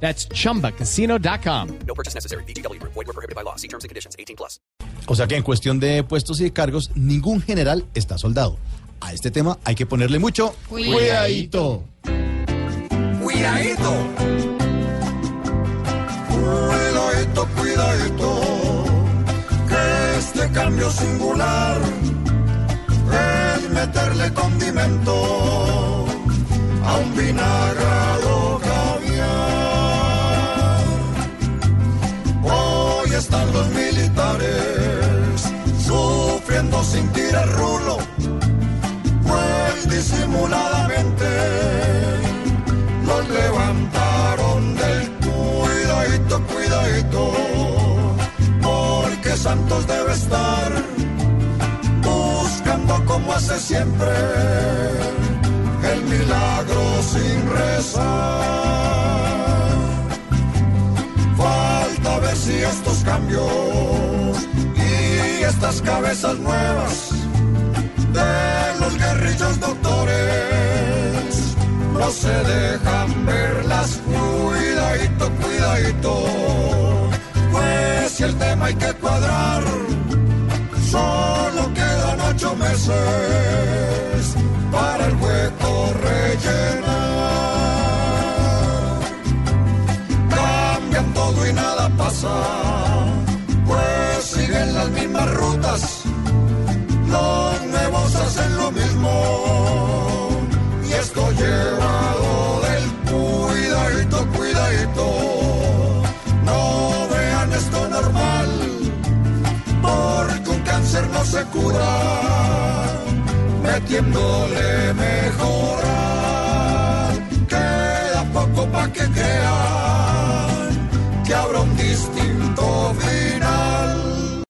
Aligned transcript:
That's 0.00 0.28
chumbacasino.com. 0.28 1.68
No 1.86 1.94
purchase 1.94 2.14
necessary. 2.14 2.44
BGW. 2.44 2.80
Void 2.82 2.94
were 2.94 3.12
prohibited 3.12 3.34
by 3.34 3.42
law. 3.42 3.56
See 3.56 3.68
terms 3.68 3.84
and 3.84 3.88
conditions. 3.88 4.14
18 4.18 4.36
plus. 4.36 4.60
O 5.08 5.14
sea 5.14 5.26
que 5.26 5.36
en 5.36 5.42
cuestión 5.42 5.80
de 5.80 6.02
puestos 6.04 6.40
y 6.40 6.50
cargos, 6.50 6.90
ningún 6.94 7.40
general 7.40 7.84
está 7.94 8.18
soldado. 8.18 8.58
A 9.00 9.12
este 9.12 9.30
tema 9.30 9.58
hay 9.64 9.74
que 9.74 9.86
ponerle 9.86 10.18
mucho 10.18 10.54
cuidadito. 10.68 11.84
Cuidadito. 13.22 13.94
Cuidadito, 16.28 17.48
cuidadito. 17.56 18.84
Que 19.68 20.18
este 20.18 20.50
cambio 20.52 20.90
singular 20.90 21.80
es 23.12 23.70
meterle 23.70 24.32
condimento 24.32 26.06
a 26.84 26.96
un 26.96 27.16
vinagrado 27.16 27.85
disimuladamente 40.06 41.26
los 43.04 43.28
levantaron 43.28 44.74
del 44.76 45.10
cuidadito, 45.26 46.42
cuidadito, 46.46 47.32
porque 48.62 49.36
Santos 49.36 49.86
debe 49.86 50.12
estar 50.12 50.72
buscando 52.02 53.04
como 53.04 53.32
hace 53.32 53.58
siempre 53.58 54.12
el 55.92 56.02
milagro 56.04 56.82
sin 57.02 57.50
rezar. 57.50 58.46
Falta 61.36 62.18
ver 62.20 62.36
si 62.36 62.54
estos 62.54 62.98
cambios 63.04 64.36
y 64.76 65.42
estas 65.42 65.82
cabezas 65.82 66.38
nuevas 66.38 67.10
de 68.12 68.80
los 68.80 68.96
guerrillos 68.96 69.60
doctores 69.60 69.85
no 72.06 72.12
se 72.12 72.28
dejan 72.28 73.26
verlas. 73.26 74.00
Cuidadito, 74.06 75.30
cuidadito, 75.42 76.12
pues 77.50 78.12
si 78.12 78.22
el 78.22 78.34
tema 78.36 78.66
hay 78.66 78.74
que 78.74 78.92
cuadrar, 78.94 79.62
solo 80.92 81.62
quedan 81.74 82.20
ocho 82.30 82.54
meses 82.56 82.94
para 84.70 85.06
el 85.06 85.16
hueco 85.16 85.92
rellenar. 86.06 86.86
Cambian 90.30 91.12
todo 91.12 91.46
y 91.48 91.52
nada 91.52 91.88
pasa, 91.96 92.34
pues 93.66 94.24
siguen 94.24 94.74
las 94.74 94.88
mismas 94.90 95.28
rutas, 95.34 96.02
los 97.14 97.66
nuevos 97.66 98.14
hacen 98.14 98.56
lo 98.56 98.70
mismo. 98.70 99.12
Y 100.88 100.92
esto 100.92 101.32
llevado 101.32 101.85
se 111.26 111.42
cura 111.46 111.90
metiéndole 113.62 114.94
mejorar. 114.94 115.94
Queda 117.48 118.22
poco 118.32 118.66
pa' 118.72 118.88
que 118.94 119.06